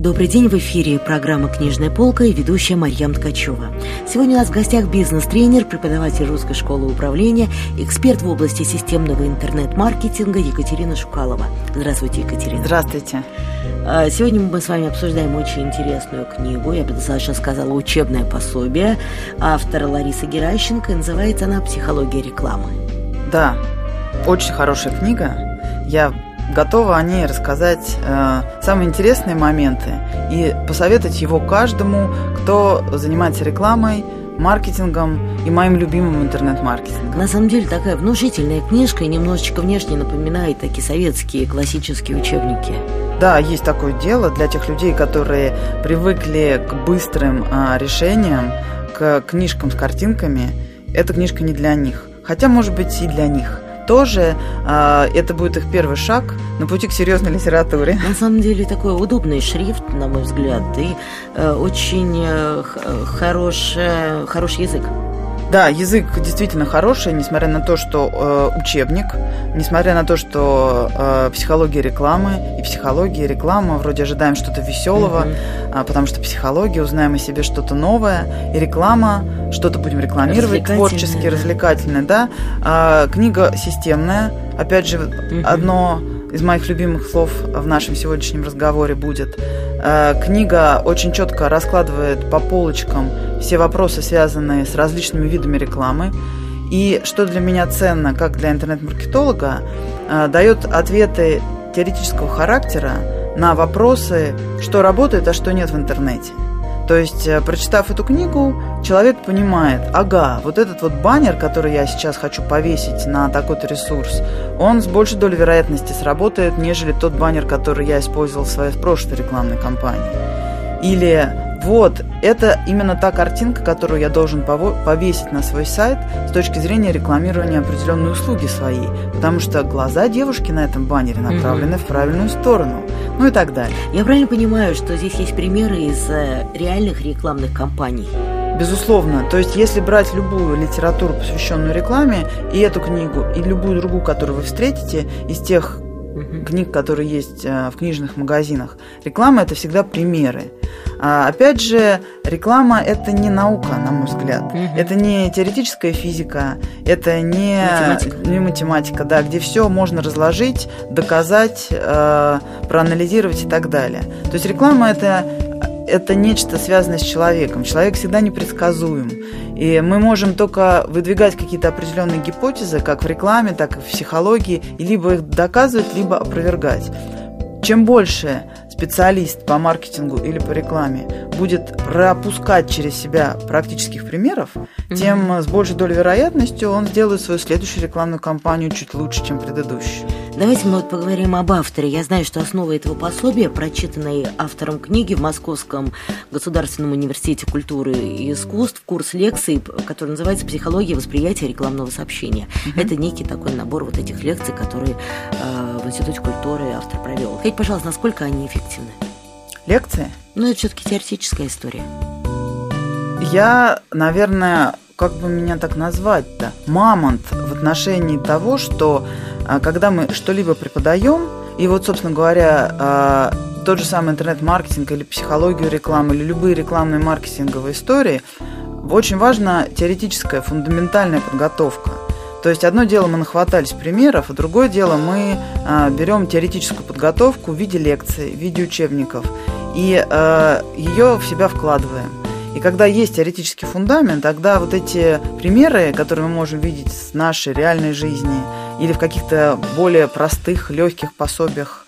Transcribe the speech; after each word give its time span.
Добрый 0.00 0.28
день, 0.28 0.48
в 0.48 0.54
эфире 0.54 0.98
программа 0.98 1.50
«Книжная 1.50 1.90
полка» 1.90 2.24
и 2.24 2.32
ведущая 2.32 2.74
Марьям 2.74 3.12
Ткачева. 3.12 3.66
Сегодня 4.08 4.36
у 4.36 4.38
нас 4.38 4.48
в 4.48 4.50
гостях 4.50 4.86
бизнес-тренер, 4.86 5.66
преподаватель 5.66 6.24
Русской 6.24 6.54
школы 6.54 6.90
управления, 6.90 7.50
эксперт 7.76 8.22
в 8.22 8.30
области 8.30 8.62
системного 8.62 9.26
интернет-маркетинга 9.26 10.38
Екатерина 10.38 10.96
Шукалова. 10.96 11.44
Здравствуйте, 11.74 12.22
Екатерина. 12.22 12.64
Здравствуйте. 12.64 13.22
А, 13.86 14.08
сегодня 14.08 14.40
мы 14.40 14.62
с 14.62 14.70
вами 14.70 14.88
обсуждаем 14.88 15.36
очень 15.36 15.68
интересную 15.68 16.24
книгу, 16.24 16.72
я 16.72 16.84
бы 16.84 16.94
достаточно 16.94 17.34
сказала, 17.34 17.70
учебное 17.70 18.24
пособие 18.24 18.96
автора 19.38 19.86
Ларисы 19.86 20.24
Геращенко. 20.24 20.92
Называется 20.92 21.44
она 21.44 21.60
«Психология 21.60 22.22
рекламы». 22.22 22.70
Да, 23.30 23.54
очень 24.26 24.54
хорошая 24.54 24.98
книга. 24.98 25.60
Я 25.86 26.14
готова 26.54 26.96
о 26.96 27.02
ней 27.02 27.26
рассказать 27.26 27.96
э, 28.04 28.42
самые 28.62 28.88
интересные 28.88 29.36
моменты 29.36 29.90
и 30.30 30.54
посоветовать 30.66 31.20
его 31.20 31.40
каждому, 31.40 32.08
кто 32.42 32.84
занимается 32.92 33.44
рекламой, 33.44 34.04
маркетингом 34.38 35.38
и 35.46 35.50
моим 35.50 35.76
любимым 35.76 36.22
интернет-маркетингом. 36.22 37.18
На 37.18 37.28
самом 37.28 37.48
деле 37.48 37.68
такая 37.68 37.96
внушительная 37.96 38.60
книжка 38.62 39.04
и 39.04 39.06
немножечко 39.06 39.60
внешне 39.60 39.96
напоминает 39.96 40.58
такие 40.58 40.82
советские 40.82 41.46
классические 41.46 42.16
учебники. 42.16 42.72
Да, 43.20 43.38
есть 43.38 43.64
такое 43.64 43.92
дело 43.92 44.30
для 44.30 44.48
тех 44.48 44.66
людей, 44.68 44.94
которые 44.94 45.54
привыкли 45.84 46.66
к 46.68 46.74
быстрым 46.86 47.44
а, 47.52 47.76
решениям, 47.76 48.50
к 48.94 49.20
книжкам 49.26 49.70
с 49.70 49.74
картинками. 49.74 50.50
Эта 50.94 51.12
книжка 51.12 51.44
не 51.44 51.52
для 51.52 51.74
них. 51.74 52.06
Хотя, 52.24 52.48
может 52.48 52.74
быть, 52.74 53.00
и 53.02 53.06
для 53.06 53.26
них 53.26 53.60
тоже 53.90 54.36
э, 54.64 55.08
это 55.14 55.34
будет 55.34 55.56
их 55.56 55.64
первый 55.68 55.96
шаг 55.96 56.36
на 56.60 56.68
пути 56.68 56.86
к 56.86 56.92
серьезной 56.92 57.32
литературе. 57.32 57.98
На 58.08 58.14
самом 58.14 58.40
деле 58.40 58.64
такой 58.64 58.94
удобный 58.94 59.40
шрифт, 59.40 59.82
на 59.92 60.06
мой 60.06 60.22
взгляд, 60.22 60.62
и 60.78 60.94
э, 61.34 61.50
очень 61.50 62.22
э, 62.24 62.62
хороший, 63.04 64.28
хороший 64.28 64.66
язык. 64.66 64.82
Да, 65.50 65.66
язык 65.66 66.06
действительно 66.22 66.64
хороший, 66.64 67.12
несмотря 67.12 67.48
на 67.48 67.60
то, 67.60 67.76
что 67.76 68.50
э, 68.54 68.60
учебник, 68.60 69.06
несмотря 69.56 69.94
на 69.94 70.04
то, 70.04 70.16
что 70.16 70.88
э, 70.94 71.30
психология 71.32 71.82
рекламы 71.82 72.58
и 72.60 72.62
психология 72.62 73.26
реклама, 73.26 73.78
вроде 73.78 74.04
ожидаем 74.04 74.36
что-то 74.36 74.60
веселого, 74.60 75.26
mm-hmm. 75.26 75.80
э, 75.80 75.84
потому 75.84 76.06
что 76.06 76.20
психология, 76.20 76.82
узнаем 76.82 77.14
о 77.14 77.18
себе 77.18 77.42
что-то 77.42 77.74
новое, 77.74 78.52
и 78.54 78.60
реклама, 78.60 79.24
что-то 79.50 79.80
будем 79.80 79.98
рекламировать, 79.98 80.64
творчески, 80.64 81.22
да. 81.22 81.30
развлекательное, 81.30 82.02
да. 82.02 82.28
Э, 82.64 83.08
книга 83.10 83.52
системная, 83.56 84.30
опять 84.56 84.86
же, 84.86 84.98
mm-hmm. 84.98 85.42
одно 85.42 86.00
из 86.32 86.42
моих 86.42 86.68
любимых 86.68 87.06
слов 87.06 87.30
в 87.42 87.66
нашем 87.66 87.94
сегодняшнем 87.94 88.44
разговоре 88.44 88.94
будет. 88.94 89.38
Э, 89.38 90.14
книга 90.22 90.82
очень 90.84 91.12
четко 91.12 91.48
раскладывает 91.48 92.30
по 92.30 92.40
полочкам 92.40 93.10
все 93.40 93.58
вопросы, 93.58 94.02
связанные 94.02 94.66
с 94.66 94.74
различными 94.74 95.28
видами 95.28 95.58
рекламы. 95.58 96.12
И 96.70 97.00
что 97.04 97.26
для 97.26 97.40
меня 97.40 97.66
ценно, 97.66 98.14
как 98.14 98.36
для 98.36 98.52
интернет-маркетолога, 98.52 99.62
э, 100.08 100.28
дает 100.28 100.64
ответы 100.66 101.42
теоретического 101.74 102.28
характера 102.28 102.92
на 103.36 103.54
вопросы, 103.54 104.34
что 104.60 104.82
работает, 104.82 105.26
а 105.28 105.32
что 105.32 105.52
нет 105.52 105.70
в 105.70 105.76
интернете. 105.76 106.32
То 106.88 106.96
есть, 106.96 107.26
э, 107.26 107.40
прочитав 107.40 107.90
эту 107.90 108.04
книгу, 108.04 108.54
человек 108.82 109.18
понимает, 109.24 109.82
ага, 109.92 110.40
вот 110.42 110.58
этот 110.58 110.82
вот 110.82 110.92
баннер, 110.92 111.36
который 111.36 111.72
я 111.72 111.86
сейчас 111.86 112.16
хочу 112.16 112.42
повесить 112.42 113.06
на 113.06 113.28
такой-то 113.28 113.66
ресурс, 113.66 114.22
он 114.58 114.82
с 114.82 114.86
большей 114.86 115.18
долей 115.18 115.36
вероятности 115.36 115.92
сработает, 115.92 116.58
нежели 116.58 116.92
тот 116.92 117.12
баннер, 117.12 117.46
который 117.46 117.86
я 117.86 118.00
использовал 118.00 118.44
в 118.44 118.50
своей 118.50 118.72
прошлой 118.72 119.16
рекламной 119.16 119.56
кампании. 119.56 120.10
Или 120.82 121.28
вот, 121.62 122.02
это 122.22 122.58
именно 122.66 122.96
та 122.96 123.10
картинка, 123.10 123.62
которую 123.62 124.00
я 124.00 124.08
должен 124.08 124.42
повесить 124.42 125.30
на 125.30 125.42
свой 125.42 125.66
сайт 125.66 125.98
с 126.28 126.32
точки 126.32 126.58
зрения 126.58 126.90
рекламирования 126.90 127.60
определенной 127.60 128.12
услуги 128.12 128.46
своей, 128.46 128.88
потому 129.12 129.40
что 129.40 129.62
глаза 129.62 130.08
девушки 130.08 130.50
на 130.50 130.64
этом 130.64 130.86
баннере 130.86 131.20
направлены 131.20 131.76
угу. 131.76 131.82
в 131.82 131.86
правильную 131.86 132.30
сторону, 132.30 132.82
ну 133.18 133.26
и 133.26 133.30
так 133.30 133.52
далее. 133.52 133.76
Я 133.92 134.04
правильно 134.04 134.26
понимаю, 134.26 134.74
что 134.74 134.96
здесь 134.96 135.14
есть 135.14 135.36
примеры 135.36 135.76
из 135.76 136.08
э, 136.08 136.46
реальных 136.54 137.02
рекламных 137.02 137.52
кампаний? 137.52 138.08
Безусловно. 138.58 139.28
То 139.30 139.38
есть, 139.38 139.56
если 139.56 139.80
брать 139.80 140.14
любую 140.14 140.56
литературу, 140.56 141.14
посвященную 141.14 141.74
рекламе, 141.74 142.26
и 142.52 142.58
эту 142.60 142.80
книгу, 142.80 143.24
и 143.34 143.42
любую 143.42 143.80
другую, 143.80 144.02
которую 144.02 144.36
вы 144.36 144.42
встретите, 144.42 145.08
из 145.28 145.38
тех 145.40 145.80
книг, 146.46 146.70
которые 146.70 147.08
есть 147.08 147.44
э, 147.44 147.70
в 147.70 147.76
книжных 147.76 148.16
магазинах, 148.16 148.76
реклама 149.04 149.42
это 149.42 149.54
всегда 149.54 149.82
примеры. 149.82 150.52
А, 150.98 151.28
опять 151.28 151.60
же, 151.60 152.00
реклама 152.24 152.80
это 152.80 153.12
не 153.12 153.30
наука, 153.30 153.68
на 153.76 153.90
мой 153.90 154.06
взгляд. 154.06 154.42
Угу. 154.42 154.58
Это 154.76 154.94
не 154.94 155.30
теоретическая 155.30 155.92
физика, 155.92 156.58
это 156.84 157.20
не 157.20 157.58
математика, 157.72 158.16
не 158.28 158.38
математика 158.38 159.04
да, 159.04 159.22
где 159.22 159.38
все 159.38 159.68
можно 159.68 160.02
разложить, 160.02 160.68
доказать, 160.90 161.68
э, 161.70 162.38
проанализировать 162.68 163.44
и 163.44 163.48
так 163.48 163.70
далее. 163.70 164.02
То 164.24 164.34
есть 164.34 164.46
реклама 164.46 164.90
это 164.90 165.24
это 165.90 166.14
нечто 166.14 166.58
связанное 166.58 166.98
с 166.98 167.02
человеком. 167.02 167.64
Человек 167.64 167.94
всегда 167.94 168.20
непредсказуем. 168.20 169.10
И 169.56 169.80
мы 169.80 169.98
можем 169.98 170.34
только 170.34 170.84
выдвигать 170.88 171.36
какие-то 171.36 171.68
определенные 171.68 172.20
гипотезы, 172.22 172.80
как 172.80 173.02
в 173.02 173.06
рекламе, 173.06 173.52
так 173.52 173.76
и 173.76 173.80
в 173.80 173.84
психологии, 173.84 174.62
и 174.78 174.84
либо 174.84 175.14
их 175.14 175.28
доказывать, 175.28 175.94
либо 175.94 176.16
опровергать. 176.16 176.90
Чем 177.62 177.84
больше 177.84 178.44
специалист 178.70 179.44
по 179.44 179.58
маркетингу 179.58 180.16
или 180.16 180.38
по 180.38 180.52
рекламе 180.52 181.28
будет 181.36 181.76
пропускать 181.76 182.70
через 182.70 182.94
себя 182.96 183.36
практических 183.46 184.08
примеров, 184.08 184.50
mm-hmm. 184.54 184.96
тем 184.96 185.30
с 185.42 185.46
большей 185.46 185.76
долей 185.76 185.94
вероятностью 185.94 186.70
он 186.70 186.86
сделает 186.86 187.20
свою 187.20 187.38
следующую 187.38 187.82
рекламную 187.82 188.20
кампанию 188.20 188.70
чуть 188.70 188.94
лучше, 188.94 189.24
чем 189.26 189.38
предыдущую. 189.38 190.08
Давайте 190.40 190.64
мы 190.68 190.76
вот 190.76 190.88
поговорим 190.88 191.36
об 191.36 191.52
авторе. 191.52 191.90
Я 191.90 192.02
знаю, 192.02 192.24
что 192.24 192.40
основа 192.40 192.74
этого 192.74 192.94
пособия, 192.94 193.50
прочитанной 193.50 194.26
автором 194.38 194.78
книги 194.78 195.12
в 195.12 195.20
Московском 195.20 195.92
государственном 196.30 196.92
университете 196.92 197.44
культуры 197.44 197.92
и 197.92 198.32
искусств, 198.32 198.82
курс 198.86 199.12
лекций, 199.12 199.60
который 199.86 200.12
называется 200.12 200.46
«Психология 200.46 200.94
восприятия 200.94 201.46
рекламного 201.46 201.90
сообщения». 201.90 202.48
Mm-hmm. 202.64 202.82
Это 202.82 202.96
некий 202.96 203.24
такой 203.24 203.52
набор 203.52 203.84
вот 203.84 203.98
этих 203.98 204.24
лекций, 204.24 204.56
которые 204.56 204.96
э, 205.32 205.78
в 205.84 205.86
Институте 205.86 206.22
культуры 206.22 206.70
автор 206.70 207.02
провел. 207.02 207.34
Скажите, 207.34 207.56
пожалуйста, 207.58 207.88
насколько 207.88 208.24
они 208.24 208.46
эффективны? 208.46 208.92
Лекции? 209.66 210.10
Ну, 210.36 210.46
это 210.48 210.56
все-таки 210.56 210.88
теоретическая 210.88 211.48
история. 211.48 211.84
Я, 213.30 213.82
наверное, 213.92 214.76
как 215.00 215.14
бы 215.14 215.28
меня 215.28 215.56
так 215.56 215.76
назвать-то, 215.76 216.52
мамонт 216.66 217.22
в 217.30 217.52
отношении 217.54 218.18
того, 218.18 218.58
что 218.58 219.06
а, 219.48 219.58
когда 219.58 219.90
мы 219.90 220.12
что-либо 220.12 220.52
преподаем, 220.52 221.26
и 221.56 221.66
вот, 221.68 221.86
собственно 221.86 222.12
говоря, 222.12 222.76
а, 222.78 223.34
тот 223.64 223.78
же 223.78 223.86
самый 223.86 224.10
интернет-маркетинг 224.10 224.92
или 224.92 225.02
психологию 225.02 225.70
рекламы, 225.70 226.14
или 226.14 226.22
любые 226.22 226.54
рекламные 226.54 227.00
маркетинговые 227.00 227.72
истории, 227.72 228.20
очень 228.90 229.16
важна 229.16 229.64
теоретическая, 229.74 230.42
фундаментальная 230.42 231.22
подготовка. 231.22 231.92
То 232.42 232.50
есть 232.50 232.62
одно 232.62 232.84
дело 232.84 233.06
мы 233.06 233.16
нахватались 233.16 233.72
примеров, 233.72 234.28
а 234.28 234.34
другое 234.34 234.68
дело 234.68 234.98
мы 234.98 235.38
а, 235.66 235.88
берем 235.88 236.26
теоретическую 236.26 236.84
подготовку 236.84 237.52
в 237.52 237.54
виде 237.54 237.78
лекций, 237.78 238.32
в 238.32 238.36
виде 238.36 238.64
учебников 238.64 239.24
и 239.74 240.04
ее 240.76 241.16
в 241.16 241.24
себя 241.24 241.48
вкладываем. 241.48 242.19
И 242.54 242.60
когда 242.60 242.84
есть 242.84 243.16
теоретический 243.16 243.66
фундамент, 243.66 244.22
тогда 244.22 244.58
вот 244.58 244.74
эти 244.74 245.20
примеры, 245.38 245.92
которые 245.92 246.26
мы 246.26 246.34
можем 246.34 246.60
видеть 246.60 246.92
с 246.92 247.14
нашей 247.14 247.52
реальной 247.52 247.92
жизни 247.92 248.42
или 248.80 248.92
в 248.92 248.98
каких-то 248.98 249.58
более 249.76 250.08
простых, 250.08 250.70
легких 250.70 251.14
пособиях, 251.14 251.86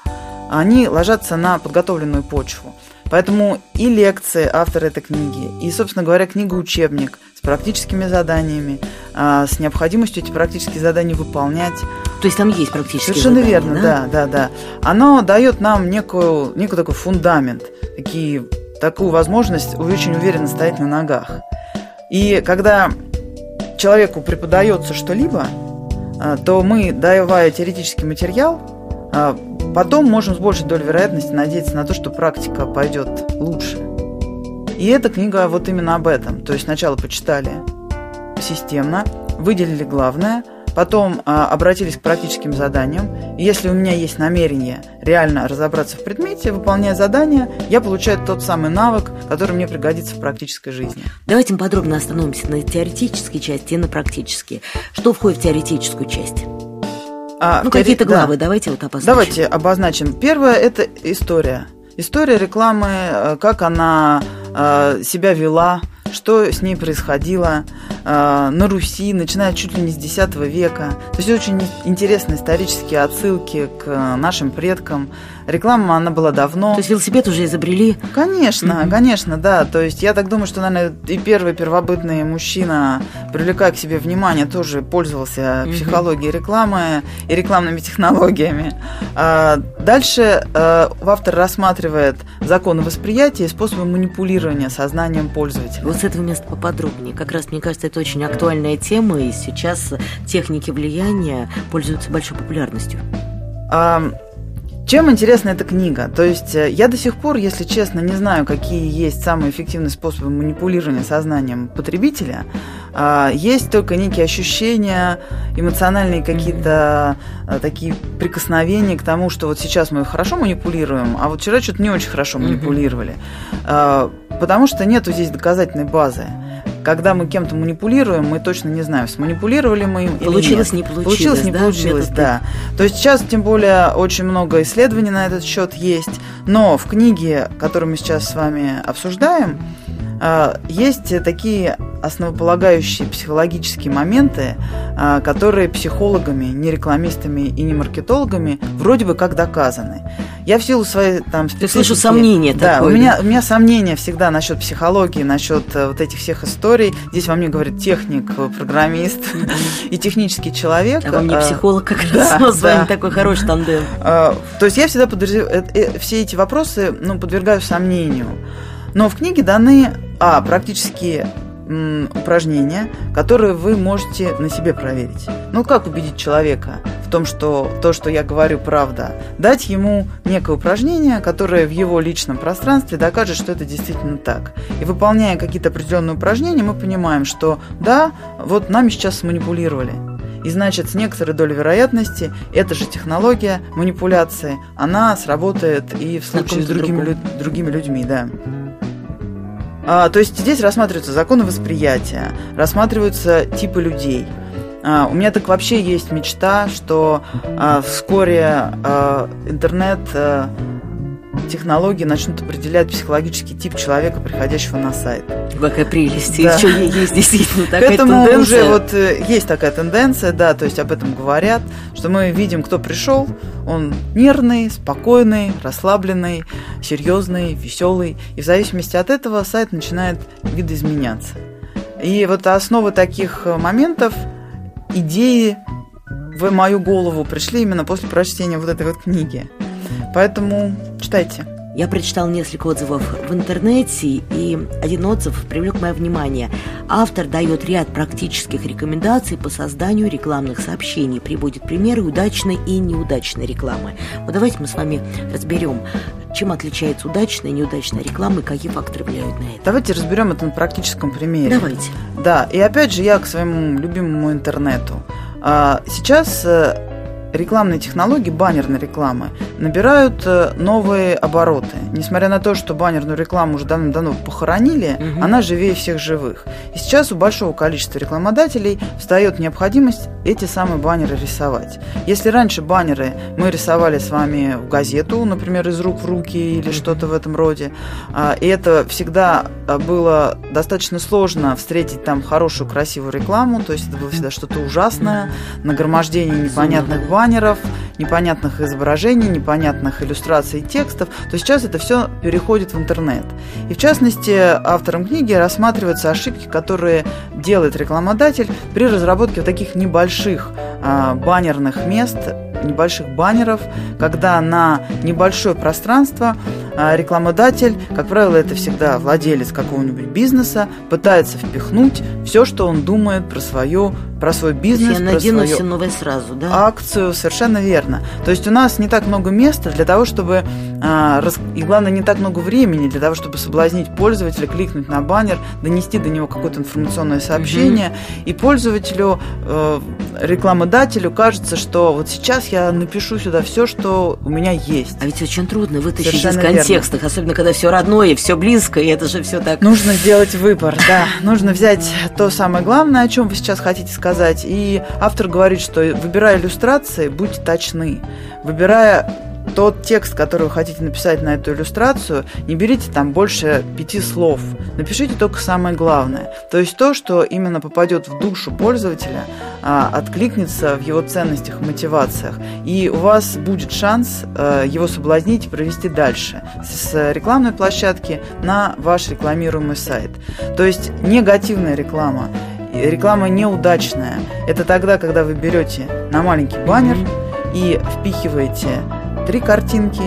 они 0.51 0.89
ложатся 0.89 1.37
на 1.37 1.59
подготовленную 1.59 2.23
почву. 2.23 2.75
Поэтому 3.11 3.61
и 3.75 3.89
лекции 3.89 4.49
автора 4.51 4.87
этой 4.87 5.03
книги, 5.03 5.51
и, 5.63 5.71
собственно 5.71 6.03
говоря, 6.03 6.27
книга-учебник 6.27 7.19
с 7.37 7.41
практическими 7.43 8.07
заданиями, 8.07 8.81
а, 9.13 9.47
с 9.47 9.59
необходимостью 9.59 10.23
эти 10.23 10.31
практические 10.31 10.81
задания 10.81 11.15
выполнять. 11.15 11.79
То 11.79 12.27
есть 12.27 12.39
там 12.39 12.49
есть 12.49 12.71
практические 12.71 13.15
Совершенно 13.15 13.43
задания, 13.43 13.61
верно, 13.61 13.83
да? 13.83 14.09
да, 14.11 14.27
да, 14.27 14.27
да. 14.27 14.51
Оно 14.83 15.21
дает 15.21 15.61
нам 15.61 15.91
некую, 15.91 16.53
некий 16.57 16.77
такой 16.77 16.95
фундамент, 16.95 17.65
такие 17.97 18.45
такую 18.83 19.11
возможность 19.11 19.79
очень 19.79 20.13
уверенно 20.13 20.49
стоять 20.49 20.81
на 20.81 20.89
ногах. 20.89 21.31
И 22.11 22.43
когда 22.45 22.91
человеку 23.79 24.21
преподается 24.21 24.93
что-либо, 24.93 25.47
а, 26.21 26.37
то 26.37 26.65
мы, 26.65 26.91
давая 26.91 27.53
теоретический 27.53 28.05
материал, 28.05 28.61
а, 29.15 29.39
потом 29.73 30.07
можем 30.07 30.35
с 30.35 30.39
большей 30.39 30.67
долей 30.67 30.83
вероятности 30.83 31.31
надеяться 31.31 31.77
на 31.77 31.85
то, 31.85 31.95
что 31.95 32.11
практика 32.11 32.67
пойдет 32.67 33.09
лучше. 33.35 33.79
И 34.77 34.89
эта 34.89 35.11
книга 35.11 35.47
вот 35.47 35.69
именно 35.69 35.95
об 35.95 36.09
этом. 36.09 36.41
То 36.41 36.53
есть 36.53 36.65
сначала 36.65 36.97
почитали 36.97 37.51
системно, 38.41 39.05
выделили 39.39 39.85
главное, 39.85 40.43
потом 40.75 41.23
а, 41.25 41.49
обратились 41.49 41.97
к 41.97 42.01
практическим 42.01 42.53
заданиям. 42.53 43.37
И 43.37 43.45
если 43.45 43.69
у 43.69 43.73
меня 43.73 43.93
есть 43.93 44.19
намерение 44.19 44.83
реально 45.01 45.49
разобраться 45.49 45.97
в 45.97 46.05
предмете, 46.05 46.53
выполняя 46.53 46.95
задание, 46.95 47.51
я 47.69 47.81
получаю 47.81 48.25
тот 48.25 48.43
самый 48.43 48.71
навык, 48.71 49.11
который 49.29 49.53
мне 49.53 49.67
пригодится 49.67 50.15
в 50.15 50.21
практической 50.21 50.71
жизни. 50.71 51.03
Давайте 51.27 51.53
мы 51.53 51.59
подробно 51.59 51.97
остановимся 51.97 52.49
на 52.51 52.63
теоретической 52.63 53.41
части 53.41 53.75
и 53.75 53.77
на 53.77 53.89
практической. 53.89 54.63
Что 54.93 55.13
входит 55.13 55.39
в 55.39 55.43
теоретическую 55.43 56.09
часть? 56.09 56.45
А, 57.41 57.63
ну, 57.65 57.71
какие-то 57.71 58.05
главы, 58.05 58.37
да. 58.37 58.45
давайте 58.45 58.71
вот 58.71 58.85
обозначим. 58.85 59.07
Давайте 59.07 59.47
обозначим. 59.47 60.13
Первое– 60.13 60.53
это 60.55 60.87
история. 61.03 61.67
История 61.97 62.39
рекламы, 62.39 62.87
э, 62.89 63.37
как 63.41 63.63
она 63.63 64.23
э, 64.55 65.03
себя 65.03 65.35
вела, 65.35 65.81
что 66.13 66.45
с 66.45 66.63
ней 66.63 66.77
происходило 66.77 67.65
э, 68.05 68.51
на 68.51 68.69
Руси, 68.69 69.13
начиная 69.13 69.53
чуть 69.53 69.77
ли 69.77 69.83
не 69.83 69.93
с 69.93 69.97
X 69.97 70.37
века. 70.37 70.95
То 71.13 71.19
есть 71.19 71.31
очень 71.31 71.61
интересные 71.85 72.37
исторические 72.37 73.01
отсылки 73.03 73.69
к 73.85 74.17
нашим 74.17 74.51
предкам. 74.51 75.11
Реклама, 75.47 75.97
она 75.97 76.11
была 76.11 76.31
давно. 76.31 76.75
То 76.75 76.79
есть 76.79 76.91
велосипед 76.91 77.27
уже 77.29 77.45
изобрели? 77.45 77.97
Конечно, 78.15 78.83
mm-hmm. 78.85 78.91
конечно, 78.91 79.37
да. 79.37 79.65
То 79.65 79.81
есть 79.81 80.03
я 80.03 80.15
так 80.15 80.29
думаю, 80.29 80.47
что, 80.47 80.61
наверное, 80.61 80.95
и 81.09 81.19
первый 81.19 81.53
первобытный 81.55 82.25
мужчина, 82.25 83.03
привлекая 83.33 83.73
к 83.73 83.77
себе 83.77 83.99
внимание, 83.99 84.47
тоже 84.47 84.83
пользовался 84.83 85.41
mm-hmm. 85.41 85.73
психологией 85.73 86.31
рекламы 86.31 87.03
и 87.29 87.35
рекламными 87.35 87.81
технологиями. 87.81 88.81
А 89.15 89.59
дальше 89.81 90.47
а, 90.55 90.93
автор 91.05 91.35
рассматривает 91.35 92.17
законы 92.41 92.83
восприятия 92.83 93.45
и 93.45 93.49
способы 93.49 93.85
манипулирования 93.85 94.71
сознанием 94.71 95.29
пользователя. 95.29 95.85
Вот 95.85 95.97
с 95.97 96.05
этого 96.05 96.23
места 96.23 96.45
поподробнее. 96.49 97.15
Как 97.15 97.33
раз, 97.33 97.51
мне 97.51 97.61
кажется, 97.61 97.87
это 97.93 98.01
очень 98.01 98.25
актуальная 98.25 98.79
тема, 98.79 99.21
и 99.21 99.33
сейчас 99.33 99.93
техники 100.27 100.71
влияния 100.71 101.51
пользуются 101.71 102.11
большой 102.11 102.39
популярностью. 102.39 102.99
А, 103.71 104.13
чем 104.87 105.11
интересна 105.11 105.51
эта 105.51 105.65
книга? 105.65 106.09
То 106.09 106.23
есть 106.23 106.55
э, 106.55 106.71
я 106.71 106.89
до 106.89 106.97
сих 106.97 107.17
пор, 107.17 107.37
если 107.37 107.65
честно, 107.65 108.01
не 108.01 108.15
знаю, 108.15 108.47
какие 108.47 108.91
есть 108.91 109.23
самые 109.23 109.51
эффективные 109.51 109.91
способы 109.91 110.31
манипулирования 110.31 111.03
сознанием 111.03 111.69
потребителя. 111.69 112.47
А, 112.95 113.31
есть 113.31 113.71
только 113.71 113.97
некие 113.97 114.25
ощущения, 114.25 115.19
эмоциональные 115.59 116.25
какие-то 116.25 117.17
э, 117.47 117.59
такие 117.61 117.95
прикосновения 118.19 118.97
к 118.97 119.03
тому, 119.03 119.29
что 119.29 119.49
вот 119.49 119.59
сейчас 119.59 119.91
мы 119.91 120.07
хорошо 120.07 120.37
манипулируем, 120.37 121.19
а 121.21 121.29
вот 121.29 121.43
вчера 121.43 121.61
что-то 121.61 121.83
не 121.83 121.91
очень 121.91 122.09
хорошо 122.09 122.39
манипулировали. 122.39 123.17
А, 123.67 124.11
потому 124.41 124.67
что 124.67 124.87
нету 124.87 125.13
здесь 125.13 125.29
доказательной 125.29 125.85
базы 125.85 126.25
когда 126.85 127.15
мы 127.15 127.27
кем-то 127.27 127.55
манипулируем, 127.55 128.27
мы 128.27 128.41
точно 128.41 128.69
не 128.69 128.83
знаем, 128.83 129.09
сманипулировали 129.09 129.85
мы 129.85 130.05
им 130.05 130.19
получилось, 130.19 130.73
или 130.73 130.77
нет. 130.77 130.89
не 130.89 130.95
получилось. 130.95 131.05
Получилось, 131.05 131.45
не 131.45 131.53
да, 131.53 131.59
получилось, 131.59 132.09
да. 132.09 132.41
То 132.77 132.85
есть 132.85 132.97
сейчас, 132.97 133.23
тем 133.23 133.43
более, 133.43 133.89
очень 133.89 134.25
много 134.25 134.63
исследований 134.63 135.11
на 135.11 135.27
этот 135.27 135.45
счет 135.45 135.75
есть. 135.75 136.21
Но 136.47 136.77
в 136.77 136.87
книге, 136.87 137.49
которую 137.59 137.91
мы 137.91 137.97
сейчас 137.97 138.29
с 138.29 138.35
вами 138.35 138.83
обсуждаем, 138.85 139.59
а, 140.21 140.61
есть 140.69 141.13
такие 141.25 141.77
основополагающие 142.03 143.09
психологические 143.09 143.93
моменты, 143.93 144.57
а, 144.97 145.21
которые 145.21 145.69
психологами, 145.69 146.47
не 146.47 146.71
рекламистами 146.71 147.43
и 147.43 147.63
не 147.63 147.75
маркетологами 147.75 148.59
вроде 148.77 149.05
бы 149.05 149.15
как 149.15 149.35
доказаны. 149.35 150.03
Я 150.45 150.59
в 150.59 150.65
силу 150.65 150.85
своей 150.85 151.21
там 151.21 151.49
Ты 151.49 151.69
слышу 151.69 151.95
сомнения 151.95 152.53
Да, 152.53 152.75
такое, 152.75 152.89
у 152.89 152.97
меня, 152.97 153.19
у 153.21 153.23
меня 153.23 153.43
сомнения 153.43 153.97
всегда 153.97 154.31
насчет 154.31 154.59
психологии, 154.59 155.23
насчет 155.23 155.75
э, 155.75 155.89
вот 155.89 156.01
этих 156.01 156.19
всех 156.19 156.43
историй. 156.45 156.93
Здесь 157.13 157.29
во 157.29 157.37
мне 157.37 157.49
говорит 157.49 157.79
техник, 157.79 158.31
э, 158.37 158.49
программист 158.57 159.21
и 159.91 159.99
технический 159.99 160.53
человек. 160.53 161.05
А 161.07 161.13
во 161.13 161.21
мне 161.21 161.37
а, 161.37 161.41
психолог 161.41 161.85
как 161.85 161.99
раз. 162.13 162.37
Да, 162.39 162.53
с 162.53 162.61
вами 162.61 162.87
такой 162.87 163.11
хороший 163.11 163.47
тандем. 163.47 163.83
То 164.01 164.37
есть 164.63 164.77
я 164.77 164.89
всегда 164.89 165.09
э, 165.75 165.99
все 165.99 166.23
эти 166.23 166.35
вопросы 166.35 166.93
ну, 167.01 167.19
подвергаю 167.19 167.61
сомнению. 167.61 168.27
Но 168.95 169.09
в 169.09 169.17
книге 169.17 169.43
даны, 169.43 169.91
а, 170.19 170.41
практически 170.43 171.27
упражнения, 172.15 172.91
которые 173.15 173.55
вы 173.55 173.77
можете 173.77 174.37
на 174.39 174.51
себе 174.51 174.75
проверить. 174.75 175.27
Ну, 175.53 175.65
как 175.65 175.87
убедить 175.87 176.17
человека 176.17 176.81
том, 177.13 177.27
что 177.27 177.71
то, 177.83 177.93
что 177.93 178.11
я 178.11 178.25
говорю, 178.25 178.59
правда? 178.59 179.15
Дать 179.39 179.69
ему 179.69 180.09
некое 180.25 180.57
упражнение, 180.57 181.21
которое 181.21 181.67
в 181.67 181.71
его 181.71 182.01
личном 182.01 182.39
пространстве 182.39 182.97
докажет, 182.97 183.37
что 183.37 183.53
это 183.53 183.65
действительно 183.65 184.17
так. 184.17 184.53
И 184.81 184.85
выполняя 184.85 185.37
какие-то 185.37 185.69
определенные 185.69 186.17
упражнения, 186.17 186.63
мы 186.63 186.75
понимаем, 186.75 187.25
что 187.25 187.61
да, 187.79 188.13
вот 188.39 188.71
нами 188.71 188.89
сейчас 188.89 189.19
сманипулировали. 189.19 189.93
И 190.43 190.51
значит, 190.51 190.91
с 190.91 190.95
некоторой 190.95 191.35
долей 191.35 191.55
вероятности 191.55 192.33
эта 192.53 192.75
же 192.75 192.87
технология 192.87 193.61
манипуляции, 193.77 194.57
она 194.75 195.15
сработает 195.17 195.95
и 196.01 196.19
в 196.19 196.25
случае 196.25 196.63
с 196.63 196.67
другими, 196.67 197.03
лю- 197.03 197.17
другими 197.39 197.71
людьми, 197.71 198.05
да. 198.05 198.29
А, 199.85 200.09
то 200.09 200.19
есть 200.19 200.39
здесь 200.39 200.61
рассматриваются 200.61 201.13
законы 201.13 201.45
восприятия, 201.45 202.33
рассматриваются 202.57 203.45
типы 203.45 203.83
людей. 203.83 204.27
А, 204.83 205.07
у 205.11 205.15
меня 205.15 205.31
так 205.31 205.49
вообще 205.49 205.81
есть 205.81 206.11
мечта, 206.11 206.69
что 206.69 207.23
а, 207.57 207.83
вскоре 207.83 208.45
а, 208.85 209.29
интернет 209.47 210.01
а, 210.15 210.51
технологии 211.51 212.05
начнут 212.05 212.41
определять 212.43 212.89
психологический 212.89 213.55
тип 213.55 213.77
человека, 213.77 214.21
приходящего 214.21 214.77
на 214.77 214.93
сайт. 214.93 215.25
Какая 215.61 215.85
прелесть. 215.85 216.43
Да. 216.43 216.55
Еще 216.55 216.87
есть 216.87 217.15
действительно 217.15 217.67
такая 217.67 217.89
К 217.89 217.93
этому 217.93 218.27
тенденция. 218.27 218.65
уже 218.65 218.71
вот 218.71 218.95
э, 218.95 219.25
есть 219.29 219.47
такая 219.47 219.71
тенденция, 219.71 220.33
да, 220.33 220.55
то 220.55 220.65
есть 220.65 220.79
об 220.79 220.91
этом 220.91 221.15
говорят, 221.15 221.63
что 221.95 222.09
мы 222.09 222.31
видим, 222.31 222.63
кто 222.63 222.79
пришел, 222.79 223.29
он 223.67 223.95
нервный, 224.15 224.71
спокойный, 224.71 225.53
расслабленный, 225.63 226.45
серьезный, 226.83 227.55
веселый, 227.55 228.17
и 228.37 228.43
в 228.43 228.45
зависимости 228.45 228.97
от 228.97 229.11
этого 229.11 229.43
сайт 229.45 229.73
начинает 229.73 230.19
видоизменяться. 230.43 231.35
И 232.03 232.27
вот 232.27 232.47
основы 232.47 232.91
таких 232.91 233.43
э, 233.45 233.57
моментов, 233.57 234.15
идеи 234.95 235.57
в 236.39 236.51
мою 236.51 236.81
голову 236.81 237.25
пришли 237.25 237.63
именно 237.63 237.85
после 237.85 238.09
прочтения 238.09 238.59
вот 238.59 238.69
этой 238.69 238.87
вот 238.87 239.03
книги. 239.03 239.51
Поэтому 240.15 240.75
читайте. 241.01 241.47
Я 241.75 241.89
прочитал 241.89 242.29
несколько 242.29 242.67
отзывов 242.67 243.03
в 243.27 243.33
интернете, 243.33 244.23
и 244.31 244.59
один 244.83 245.07
отзыв 245.07 245.47
привлек 245.47 245.81
мое 245.81 245.95
внимание. 245.95 246.51
Автор 246.87 247.27
дает 247.27 247.65
ряд 247.65 247.89
практических 247.89 248.67
рекомендаций 248.67 249.39
по 249.39 249.49
созданию 249.49 250.11
рекламных 250.11 250.61
сообщений, 250.61 251.19
приводит 251.19 251.63
примеры 251.63 252.03
удачной 252.03 252.59
и 252.67 252.79
неудачной 252.79 253.47
рекламы. 253.47 253.97
Вот 254.21 254.35
давайте 254.35 254.59
мы 254.61 254.67
с 254.67 254.75
вами 254.75 255.01
разберем, 255.33 255.81
чем 256.35 256.53
отличается 256.53 257.09
удачная 257.09 257.53
и 257.53 257.55
неудачная 257.55 258.03
реклама 258.03 258.41
и 258.41 258.43
какие 258.43 258.71
факторы 258.71 259.07
влияют 259.07 259.41
на 259.41 259.45
это. 259.55 259.65
Давайте 259.65 259.95
разберем 259.95 260.31
это 260.31 260.45
на 260.45 260.51
практическом 260.51 261.11
примере. 261.11 261.57
Давайте. 261.57 261.91
Да, 262.23 262.51
и 262.53 262.59
опять 262.59 262.93
же 262.93 263.03
я 263.03 263.19
к 263.19 263.25
своему 263.25 263.79
любимому 263.79 264.31
интернету. 264.31 265.03
А, 265.41 265.81
сейчас 265.87 266.45
э, 266.45 266.92
рекламные 267.33 267.79
технологии, 267.79 268.31
баннерной 268.31 268.79
рекламы, 268.79 269.31
набирают 269.59 270.23
э, 270.27 270.53
новые 270.57 271.15
обороты. 271.15 271.77
Несмотря 271.93 272.29
на 272.29 272.39
то, 272.39 272.55
что 272.55 272.75
баннерную 272.75 273.17
рекламу 273.17 273.55
уже 273.55 273.65
давно-давно 273.65 274.15
похоронили, 274.15 274.97
угу. 274.99 275.25
она 275.25 275.43
живее 275.43 275.75
всех 275.75 275.99
живых. 275.99 276.47
И 276.75 276.79
сейчас 276.79 277.13
у 277.13 277.17
большого 277.17 277.53
количества 277.53 277.99
рекламодателей 277.99 278.79
встает 278.99 279.39
необходимость 279.39 280.09
эти 280.25 280.45
самые 280.45 280.79
баннеры 280.79 281.17
рисовать. 281.17 281.81
Если 282.07 282.29
раньше 282.29 282.63
баннеры 282.63 283.13
мы 283.37 283.51
рисовали 283.51 283.99
с 283.99 284.11
вами 284.11 284.57
в 284.57 284.69
газету, 284.69 285.25
например, 285.25 285.69
из 285.69 285.81
рук 285.81 286.01
в 286.01 286.07
руки 286.07 286.59
или 286.59 286.71
что-то 286.71 287.07
в 287.07 287.13
этом 287.13 287.37
роде, 287.37 287.73
а, 288.13 288.37
и 288.41 288.47
это 288.47 288.85
всегда 288.89 289.47
а, 289.67 289.79
было 289.79 290.39
достаточно 290.53 290.99
сложно 290.99 291.57
встретить 291.57 292.05
там 292.05 292.23
хорошую, 292.23 292.69
красивую 292.69 293.13
рекламу, 293.13 293.63
то 293.63 293.73
есть 293.73 293.89
это 293.89 293.97
было 293.97 294.11
всегда 294.11 294.31
что-то 294.31 294.61
ужасное, 294.61 295.31
нагромождение 295.65 296.39
непонятных 296.39 297.09
баннеров, 297.09 297.22
баннеров, 297.23 297.59
непонятных 297.99 298.61
изображений, 298.61 299.29
непонятных 299.29 300.03
иллюстраций 300.03 300.59
и 300.59 300.63
текстов, 300.63 301.09
то 301.31 301.39
сейчас 301.39 301.65
это 301.65 301.79
все 301.79 302.11
переходит 302.21 302.75
в 302.75 302.79
интернет. 302.79 303.25
И 303.71 303.75
в 303.75 303.77
частности, 303.77 304.37
автором 304.37 305.05
книги 305.05 305.33
рассматриваются 305.33 306.11
ошибки, 306.11 306.49
которые 306.49 307.05
делает 307.37 307.77
рекламодатель 307.77 308.49
при 308.75 308.87
разработке 308.87 309.37
вот 309.37 309.45
таких 309.45 309.77
небольших 309.77 310.51
а, 310.83 311.15
баннерных 311.15 311.87
мест, 311.87 312.19
небольших 312.65 313.15
баннеров, 313.15 313.61
когда 314.01 314.41
на 314.41 314.81
небольшое 315.05 315.55
пространство 315.55 316.37
а, 316.77 316.97
рекламодатель, 316.97 317.77
как 317.95 318.09
правило, 318.09 318.35
это 318.35 318.57
всегда 318.57 318.99
владелец 318.99 319.53
какого-нибудь 319.53 320.07
бизнеса, 320.07 320.67
пытается 320.91 321.39
впихнуть 321.39 322.03
все, 322.25 322.45
что 322.45 322.67
он 322.67 322.83
думает 322.83 323.29
про 323.29 323.39
свое 323.39 323.95
про 324.23 324.33
свой 324.33 324.53
бизнес, 324.53 325.01
я 325.01 325.05
про 325.05 325.15
надену 325.15 325.45
свою 325.45 325.65
новое 325.65 325.91
сразу, 325.91 326.35
да? 326.37 326.67
акцию, 326.69 327.13
совершенно 327.13 327.59
верно. 327.59 328.05
То 328.25 328.31
есть 328.31 328.47
у 328.47 328.53
нас 328.53 328.79
не 328.79 328.87
так 328.87 329.05
много 329.05 329.31
места 329.31 329.71
для 329.71 329.85
того, 329.85 330.05
чтобы, 330.05 330.45
а, 330.81 331.21
и 331.57 331.63
главное, 331.65 331.91
не 331.91 332.03
так 332.03 332.21
много 332.21 332.39
времени 332.39 332.89
для 332.89 333.01
того, 333.01 333.17
чтобы 333.17 333.37
соблазнить 333.37 333.93
пользователя, 333.97 334.47
кликнуть 334.47 334.87
на 334.87 335.01
баннер, 335.03 335.41
донести 335.61 335.99
до 335.99 336.09
него 336.09 336.29
какое-то 336.29 336.61
информационное 336.61 337.19
сообщение, 337.19 337.97
и 338.25 338.33
пользователю, 338.33 339.19
э, 339.45 339.81
рекламодателю 340.21 341.11
кажется, 341.11 341.57
что 341.57 341.93
вот 341.93 342.09
сейчас 342.09 342.47
я 342.47 342.71
напишу 342.71 343.19
сюда 343.19 343.43
все, 343.43 343.67
что 343.67 344.21
у 344.25 344.31
меня 344.31 344.53
есть. 344.53 344.99
А 345.01 345.05
ведь 345.05 345.21
очень 345.21 345.49
трудно 345.49 345.81
вытащить 345.81 346.21
Совершенно 346.21 346.39
из 346.39 346.59
контекста, 346.59 347.05
особенно 347.05 347.35
когда 347.35 347.53
все 347.53 347.71
родное, 347.73 348.15
все 348.15 348.37
близко, 348.37 348.79
и 348.79 348.87
это 348.87 349.09
же 349.09 349.25
все 349.25 349.41
так. 349.41 349.63
Нужно 349.63 349.95
сделать 349.95 350.37
выбор, 350.37 350.77
да. 350.87 351.07
Нужно 351.23 351.53
взять 351.53 351.91
то 352.17 352.31
самое 352.31 352.65
главное, 352.65 353.03
о 353.03 353.09
чем 353.09 353.27
вы 353.27 353.35
сейчас 353.35 353.59
хотите 353.59 353.93
сказать. 353.93 354.12
И 354.45 354.83
автор 355.01 355.29
говорит, 355.29 355.61
что 355.61 355.81
выбирая 355.81 356.39
иллюстрации, 356.39 357.09
будьте 357.09 357.41
точны. 357.41 358.01
Выбирая 358.45 359.33
тот 359.55 359.83
текст, 359.83 360.15
который 360.15 360.45
вы 360.45 360.51
хотите 360.51 360.83
написать 360.83 361.23
на 361.23 361.35
эту 361.35 361.53
иллюстрацию, 361.53 362.25
не 362.47 362.55
берите 362.55 362.91
там 362.91 363.13
больше 363.13 363.65
пяти 363.77 364.01
слов. 364.01 364.41
Напишите 364.77 365.15
только 365.19 365.39
самое 365.39 365.75
главное. 365.75 366.33
То 366.51 366.59
есть 366.59 366.77
то, 366.77 366.95
что 366.95 367.23
именно 367.23 367.61
попадет 367.61 368.09
в 368.09 368.19
душу 368.21 368.51
пользователя, 368.53 369.25
а, 369.63 369.91
откликнется 369.93 370.77
в 370.77 370.83
его 370.83 371.03
ценностях 371.03 371.61
и 371.61 371.65
мотивациях. 371.65 372.39
И 372.65 372.89
у 372.89 372.97
вас 372.97 373.37
будет 373.37 373.73
шанс 373.73 374.25
а, 374.37 374.65
его 374.65 374.87
соблазнить 374.89 375.47
и 375.47 375.49
провести 375.49 375.89
дальше 375.89 376.43
с 376.65 377.13
рекламной 377.13 377.53
площадки 377.53 378.21
на 378.43 378.75
ваш 378.79 379.09
рекламируемый 379.09 379.77
сайт. 379.77 380.11
То 380.57 380.65
есть 380.65 380.91
негативная 381.03 381.75
реклама, 381.75 382.29
реклама 382.73 383.29
неудачная, 383.29 384.21
это 384.47 384.65
тогда, 384.65 384.99
когда 384.99 385.25
вы 385.25 385.35
берете 385.35 385.87
на 386.11 386.23
маленький 386.23 386.59
баннер 386.59 386.97
и 387.55 387.81
впихиваете 387.99 388.69
три 389.27 389.41
картинки, 389.41 390.03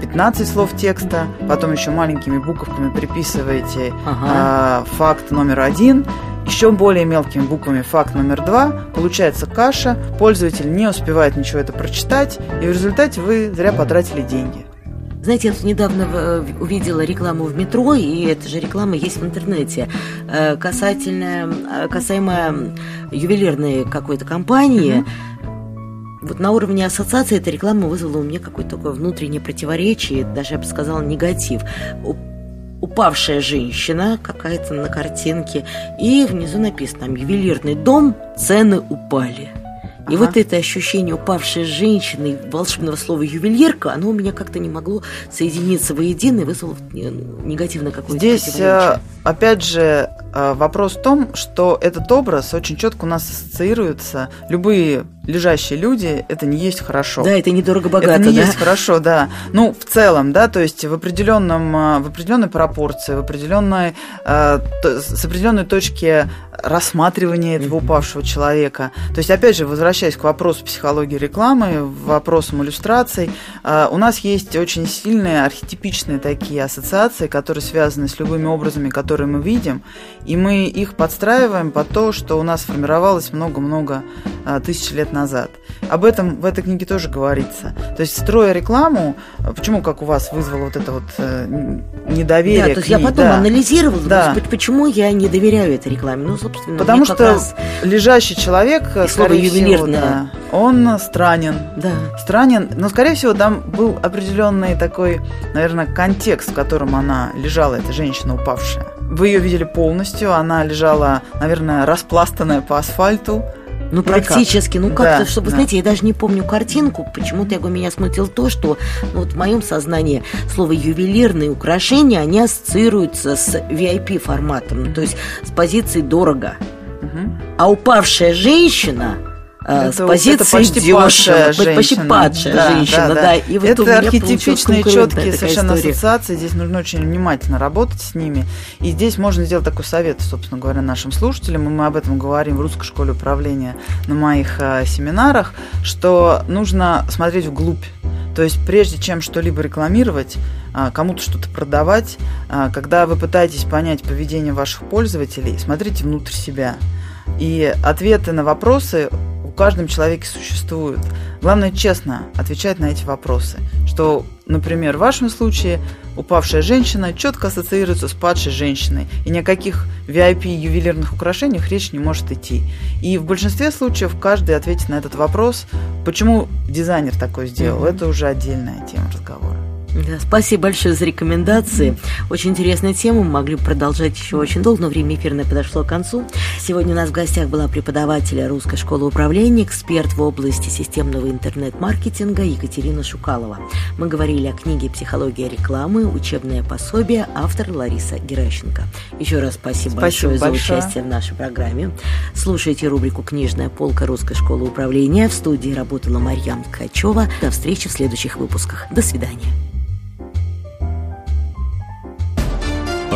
15 0.00 0.48
слов 0.48 0.70
текста, 0.76 1.26
потом 1.48 1.72
еще 1.72 1.90
маленькими 1.90 2.38
буковками 2.38 2.90
приписываете 2.90 3.92
Ага. 4.06 4.26
а, 4.26 4.84
факт 4.96 5.30
номер 5.30 5.60
один, 5.60 6.06
еще 6.46 6.70
более 6.70 7.04
мелкими 7.04 7.42
буквами 7.42 7.82
факт 7.82 8.14
номер 8.14 8.42
два, 8.42 8.72
получается 8.94 9.44
каша, 9.46 9.98
пользователь 10.18 10.72
не 10.72 10.88
успевает 10.88 11.36
ничего 11.36 11.58
это 11.58 11.72
прочитать, 11.74 12.38
и 12.62 12.66
в 12.66 12.70
результате 12.70 13.20
вы 13.20 13.52
зря 13.54 13.72
потратили 13.72 14.22
деньги. 14.22 14.64
Знаете, 15.22 15.48
я 15.48 15.54
тут 15.54 15.64
недавно 15.64 16.06
э, 16.12 16.44
увидела 16.60 17.00
рекламу 17.04 17.44
в 17.44 17.56
метро, 17.56 17.94
и 17.94 18.24
эта 18.26 18.48
же 18.48 18.60
реклама 18.60 18.96
есть 18.96 19.16
в 19.16 19.24
интернете. 19.24 19.88
Э, 20.28 20.56
Касательно, 20.56 21.52
э, 21.52 21.88
касаемо 21.88 22.74
ювелирной 23.10 23.84
какой-то 23.84 24.24
компании, 24.24 25.04
вот 26.22 26.40
на 26.40 26.50
уровне 26.50 26.84
ассоциации 26.84 27.38
эта 27.38 27.50
реклама 27.50 27.88
вызвала 27.88 28.18
у 28.18 28.22
меня 28.22 28.38
какое-то 28.38 28.76
такое 28.76 28.92
внутреннее 28.92 29.40
противоречие, 29.40 30.24
даже 30.24 30.54
я 30.54 30.58
бы 30.58 30.64
сказала 30.64 31.02
негатив. 31.02 31.62
Упавшая 32.80 33.40
женщина 33.40 34.18
какая-то 34.22 34.74
на 34.74 34.88
картинке, 34.88 35.64
и 36.00 36.24
внизу 36.28 36.58
написано 36.58 37.00
там 37.00 37.14
«Ювелирный 37.16 37.74
дом, 37.74 38.14
цены 38.36 38.78
упали». 38.78 39.48
И 40.10 40.16
вот 40.16 40.36
это 40.36 40.56
ощущение 40.56 41.14
упавшей 41.14 41.64
женщины, 41.64 42.38
волшебного 42.50 42.96
слова 42.96 43.22
ювелирка, 43.22 43.92
оно 43.92 44.10
у 44.10 44.12
меня 44.12 44.32
как-то 44.32 44.58
не 44.58 44.68
могло 44.68 45.02
соединиться 45.30 45.94
воедино 45.94 46.40
и 46.40 46.44
вызвало 46.44 46.76
э, 46.92 47.10
негативное 47.44 47.92
какое-то 47.92 48.18
Здесь, 48.18 48.58
э, 48.58 48.98
опять 49.24 49.62
же, 49.62 50.10
вопрос 50.34 50.96
в 50.96 51.02
том, 51.02 51.34
что 51.34 51.78
этот 51.80 52.10
образ 52.12 52.54
очень 52.54 52.76
четко 52.76 53.04
у 53.04 53.08
нас 53.08 53.28
ассоциируется. 53.28 54.28
Любые 54.48 55.04
лежащие 55.26 55.78
люди, 55.78 56.24
это 56.28 56.46
не 56.46 56.56
есть 56.56 56.80
хорошо. 56.80 57.22
Да, 57.22 57.30
это 57.30 57.50
недорого-богато, 57.50 58.14
это 58.14 58.30
не 58.30 58.36
да? 58.36 58.42
есть 58.42 58.56
хорошо, 58.56 58.98
да. 58.98 59.28
Ну, 59.52 59.74
в 59.78 59.84
целом, 59.84 60.32
да, 60.32 60.48
то 60.48 60.60
есть 60.60 60.84
в 60.84 60.94
определенном, 60.94 61.76
э, 61.76 61.98
в 62.00 62.08
определенной 62.08 62.48
пропорции, 62.48 63.14
в 63.14 63.18
определенной, 63.18 63.94
то- 64.24 64.60
с 64.82 65.24
определенной 65.24 65.64
точки 65.64 66.28
рассматривания 66.52 67.56
этого 67.56 67.76
упавшего 67.76 68.24
человека. 68.24 68.90
То 69.10 69.18
есть, 69.18 69.30
опять 69.30 69.56
же, 69.56 69.66
возвращаясь 69.66 70.16
к 70.16 70.24
вопросу 70.24 70.64
психологии 70.64 71.16
рекламы, 71.16 71.84
вопросам 71.84 72.62
иллюстраций, 72.62 73.30
у 73.64 73.96
нас 73.96 74.18
есть 74.20 74.56
очень 74.56 74.86
сильные 74.88 75.44
архетипичные 75.44 76.18
такие 76.18 76.64
ассоциации, 76.64 77.26
которые 77.26 77.62
связаны 77.62 78.08
с 78.08 78.18
любыми 78.18 78.46
образами, 78.46 78.88
которые 78.88 79.26
мы 79.28 79.40
видим, 79.40 79.82
и 80.28 80.36
мы 80.36 80.66
их 80.66 80.94
подстраиваем 80.94 81.70
под 81.70 81.88
то, 81.88 82.12
что 82.12 82.38
у 82.38 82.42
нас 82.42 82.60
сформировалось 82.60 83.32
много-много 83.32 84.02
э, 84.44 84.60
тысяч 84.64 84.90
лет 84.92 85.12
назад. 85.12 85.50
Об 85.88 86.04
этом 86.04 86.36
в 86.40 86.44
этой 86.44 86.62
книге 86.62 86.84
тоже 86.84 87.08
говорится. 87.08 87.74
То 87.96 88.02
есть, 88.02 88.20
строя 88.20 88.52
рекламу, 88.52 89.16
э, 89.38 89.52
почему, 89.56 89.80
как 89.80 90.02
у 90.02 90.04
вас 90.04 90.30
вызвало 90.32 90.64
вот 90.66 90.76
это 90.76 90.92
вот 90.92 91.04
э, 91.16 91.46
недоверие 92.10 92.66
Да, 92.66 92.72
то 92.74 92.78
есть 92.80 92.88
я 92.90 92.98
ней, 92.98 93.04
потом 93.06 93.24
да. 93.24 93.36
анализировала, 93.38 94.02
Да. 94.02 94.26
думаю, 94.28 94.42
почему 94.50 94.86
я 94.86 95.10
не 95.12 95.28
доверяю 95.28 95.74
этой 95.74 95.92
рекламе. 95.92 96.26
Ну, 96.26 96.36
собственно, 96.36 96.76
Потому 96.78 97.04
что 97.06 97.16
раз- 97.16 97.54
лежащий 97.82 98.36
человек, 98.36 98.82
И 98.90 98.92
слово 98.94 99.08
скорее 99.08 99.48
всего, 99.48 99.56
«ювелирное». 99.56 100.00
да, 100.00 100.30
он 100.52 100.98
странен. 100.98 101.56
Да. 101.76 101.92
Странен, 102.18 102.68
но, 102.76 102.90
скорее 102.90 103.14
всего, 103.14 103.32
там 103.32 103.60
был 103.60 103.96
определенный 104.02 104.76
такой, 104.76 105.20
наверное, 105.54 105.86
контекст, 105.86 106.50
в 106.50 106.54
котором 106.54 106.94
она 106.94 107.30
лежала, 107.34 107.76
эта 107.76 107.92
женщина 107.94 108.34
упавшая. 108.34 108.86
Вы 109.10 109.28
ее 109.28 109.38
видели 109.38 109.64
полностью, 109.64 110.34
она 110.34 110.64
лежала, 110.64 111.22
наверное, 111.40 111.86
распластанная 111.86 112.60
по 112.60 112.78
асфальту. 112.78 113.44
Ну, 113.90 114.02
практически. 114.02 114.76
Ну, 114.76 114.88
как-то, 114.88 115.20
Да, 115.20 115.26
чтобы, 115.26 115.46
да. 115.46 115.52
знаете, 115.52 115.78
я 115.78 115.82
даже 115.82 116.04
не 116.04 116.12
помню 116.12 116.44
картинку. 116.44 117.10
Почему-то 117.14 117.54
я 117.54 117.58
говорю, 117.58 117.74
меня 117.74 117.90
смутило 117.90 118.28
то, 118.28 118.50
что 118.50 118.76
ну, 119.14 119.20
вот 119.20 119.32
в 119.32 119.36
моем 119.36 119.62
сознании 119.62 120.22
слово 120.52 120.72
ювелирные 120.72 121.50
украшения, 121.50 122.20
они 122.20 122.40
ассоциируются 122.40 123.34
с 123.34 123.54
VIP-форматом, 123.54 124.92
то 124.92 125.00
есть 125.00 125.16
с 125.42 125.50
позиции 125.50 126.02
дорого. 126.02 126.56
Мгм. 127.00 127.40
А 127.56 127.70
упавшая 127.70 128.34
женщина 128.34 129.14
э, 129.68 129.92
с 129.92 129.94
Это- 129.94 130.06
позиции 130.06 130.34
это 130.34 130.50
почти 130.50 130.80
дешево, 130.80 131.00
падшая 131.02 131.46
почти 131.48 131.64
женщина. 131.64 132.04
падшая 132.06 132.54
Да, 132.54 132.72
женщина, 132.72 133.08
да, 133.08 133.14
да. 133.14 133.22
да. 133.22 133.34
И 133.34 133.58
вот 133.58 133.68
это 133.68 133.98
архетипичные, 133.98 134.82
четкие 134.82 135.32
совершенно 135.32 135.74
история. 135.74 135.90
ассоциации. 135.92 136.36
Здесь 136.36 136.54
нужно 136.54 136.78
очень 136.78 137.00
внимательно 137.00 137.58
работать 137.58 138.00
с 138.00 138.14
ними. 138.14 138.46
И 138.80 138.90
здесь 138.90 139.18
можно 139.18 139.44
сделать 139.44 139.64
такой 139.64 139.84
совет, 139.84 140.20
собственно 140.20 140.60
говоря, 140.60 140.80
нашим 140.82 141.12
слушателям. 141.12 141.66
И 141.66 141.68
мы 141.68 141.86
об 141.86 141.96
этом 141.96 142.18
говорим 142.18 142.56
в 142.56 142.60
Русской 142.60 142.84
школе 142.84 143.12
управления 143.12 143.76
на 144.06 144.14
моих 144.14 144.56
э, 144.60 144.84
семинарах, 144.86 145.52
что 145.82 146.42
нужно 146.48 147.04
смотреть 147.10 147.46
вглубь. 147.46 147.84
То 148.34 148.42
есть 148.44 148.58
прежде 148.64 148.98
чем 148.98 149.20
что-либо 149.20 149.60
рекламировать, 149.62 150.36
а, 150.72 150.92
кому-то 150.92 151.20
что-то 151.20 151.48
продавать, 151.48 152.18
а, 152.48 152.70
когда 152.70 153.06
вы 153.06 153.16
пытаетесь 153.16 153.64
понять 153.64 154.02
поведение 154.02 154.52
ваших 154.52 154.84
пользователей, 154.88 155.58
смотрите 155.58 156.04
внутрь 156.04 156.30
себя. 156.32 156.76
И 157.40 157.74
ответы 157.82 158.30
на 158.30 158.44
вопросы 158.44 159.08
каждом 159.58 159.88
человеке 159.88 160.24
существуют. 160.24 161.00
Главное 161.42 161.72
честно 161.72 162.22
отвечать 162.36 162.78
на 162.78 162.86
эти 162.86 163.04
вопросы. 163.04 163.58
Что, 163.88 164.24
например, 164.46 164.96
в 164.96 165.00
вашем 165.00 165.28
случае 165.28 165.80
упавшая 166.16 166.62
женщина 166.62 167.12
четко 167.12 167.48
ассоциируется 167.48 168.06
с 168.06 168.12
падшей 168.12 168.52
женщиной. 168.52 169.08
И 169.26 169.30
ни 169.30 169.38
о 169.38 169.42
каких 169.42 169.86
VIP 170.06 170.46
ювелирных 170.46 171.12
украшениях 171.12 171.68
речь 171.70 171.92
не 171.92 171.98
может 171.98 172.30
идти. 172.30 172.62
И 173.02 173.18
в 173.18 173.24
большинстве 173.24 173.72
случаев 173.72 174.16
каждый 174.20 174.54
ответит 174.54 174.88
на 174.88 174.94
этот 174.94 175.16
вопрос, 175.16 175.66
почему 176.04 176.46
дизайнер 176.68 177.18
такой 177.18 177.48
сделал. 177.48 177.80
Мгм. 177.80 177.88
Это 177.88 178.06
уже 178.06 178.28
отдельная 178.28 178.86
тема 178.86 179.10
разговора. 179.12 179.47
Да, 180.08 180.18
спасибо 180.20 180.62
большое 180.64 180.94
за 180.94 181.04
рекомендации. 181.04 181.98
Очень 182.30 182.50
интересная 182.50 182.94
тема. 182.94 183.22
Мы 183.22 183.30
могли 183.30 183.56
бы 183.56 183.62
продолжать 183.62 184.16
еще 184.16 184.36
очень 184.38 184.62
долго, 184.62 184.82
но 184.82 184.88
время 184.88 185.16
эфирное 185.16 185.44
подошло 185.44 185.84
к 185.84 185.88
концу. 185.88 186.24
Сегодня 186.58 186.94
у 186.94 186.96
нас 186.96 187.10
в 187.10 187.12
гостях 187.12 187.48
была 187.48 187.68
преподаватель 187.68 188.42
Русской 188.46 188.76
школы 188.76 189.06
управления, 189.06 189.64
эксперт 189.64 190.14
в 190.14 190.22
области 190.22 190.70
системного 190.70 191.28
интернет-маркетинга 191.28 192.42
Екатерина 192.42 193.02
Шукалова. 193.02 193.58
Мы 193.98 194.08
говорили 194.08 194.46
о 194.46 194.52
книге 194.52 194.88
«Психология 194.88 195.48
рекламы. 195.48 196.06
Учебное 196.06 196.62
пособие», 196.62 197.26
автор 197.34 197.70
Лариса 197.70 198.18
Геращенко. 198.18 198.84
Еще 199.20 199.40
раз 199.40 199.54
спасибо, 199.54 199.98
Спасибо 199.98 200.00
большое, 200.00 200.38
за 200.38 200.46
большое. 200.46 200.78
участие 200.78 201.04
в 201.04 201.06
нашей 201.06 201.36
программе. 201.36 201.90
Слушайте 202.34 202.88
рубрику 202.88 203.22
«Книжная 203.22 203.68
полка 203.68 204.06
Русской 204.06 204.34
школы 204.34 204.68
управления». 204.68 205.28
В 205.28 205.34
студии 205.34 205.74
работала 205.74 206.18
Марьям 206.18 206.64
Ткачева. 206.64 207.26
До 207.42 207.50
встречи 207.50 207.90
в 207.90 207.92
следующих 207.92 208.36
выпусках. 208.36 208.86
До 208.90 209.02
свидания. 209.02 209.67